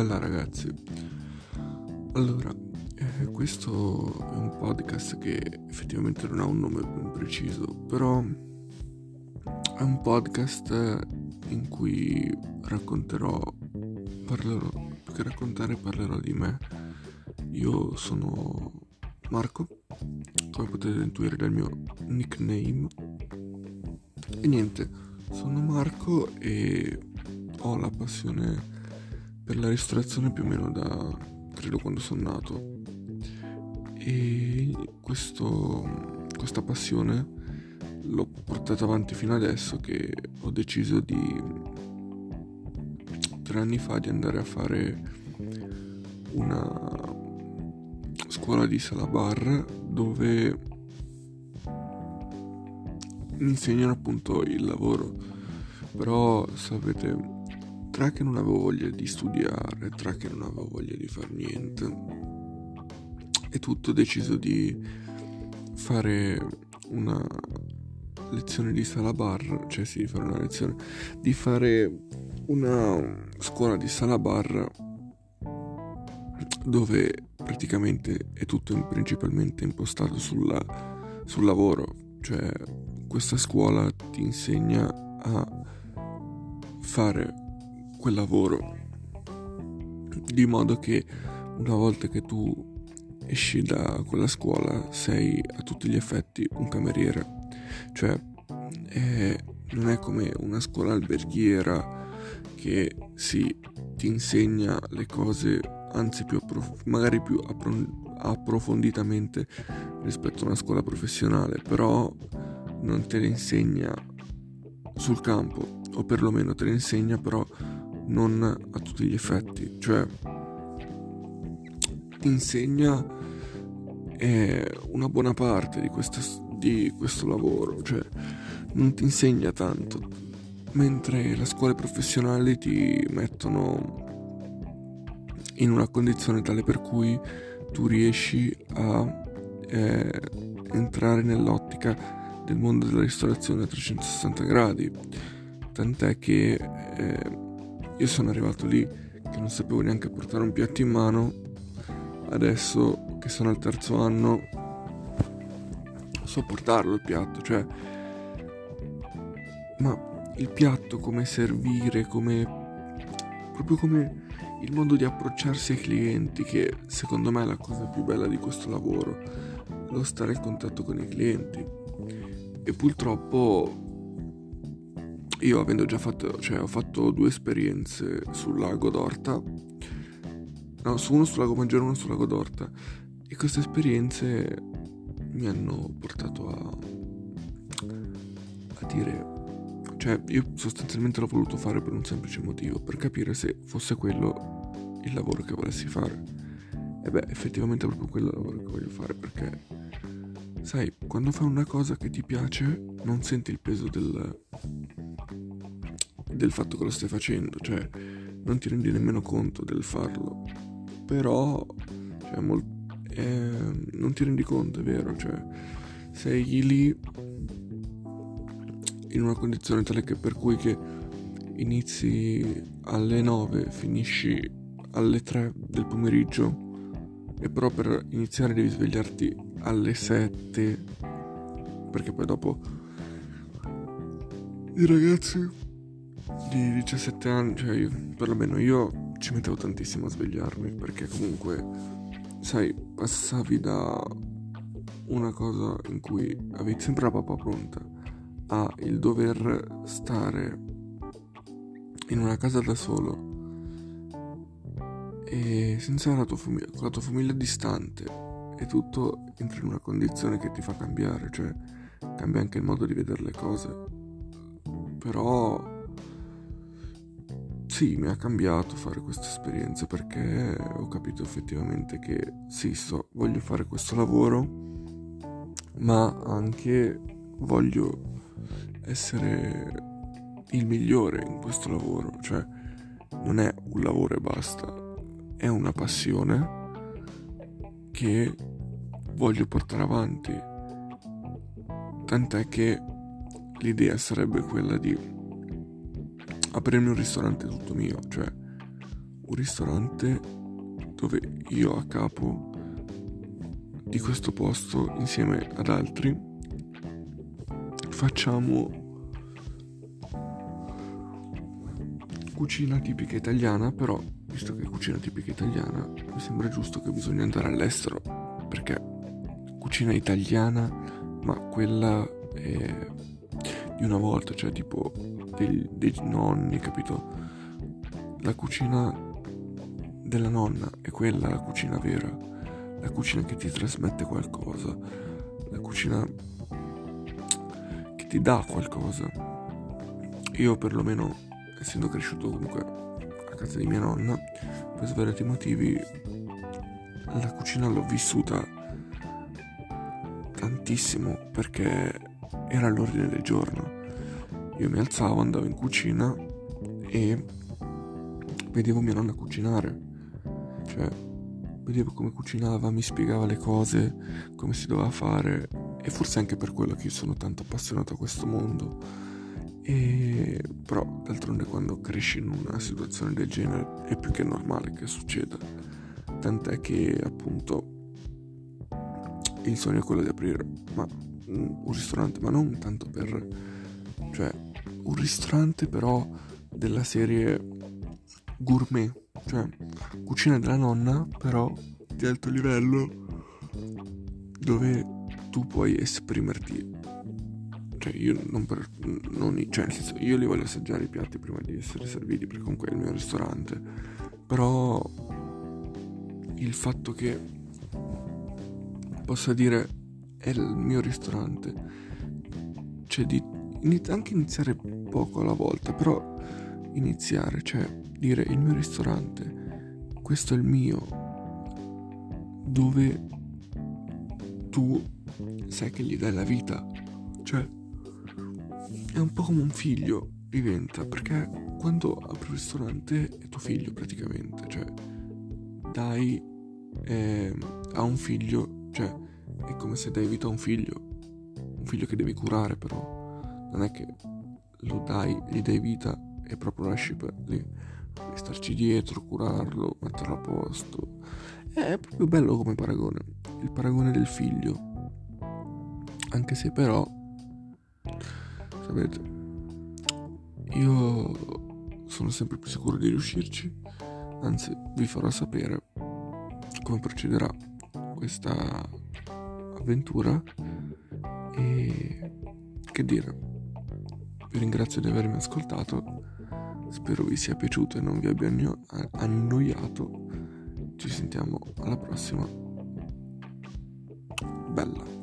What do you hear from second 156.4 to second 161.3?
portarlo il piatto, cioè ma il piatto come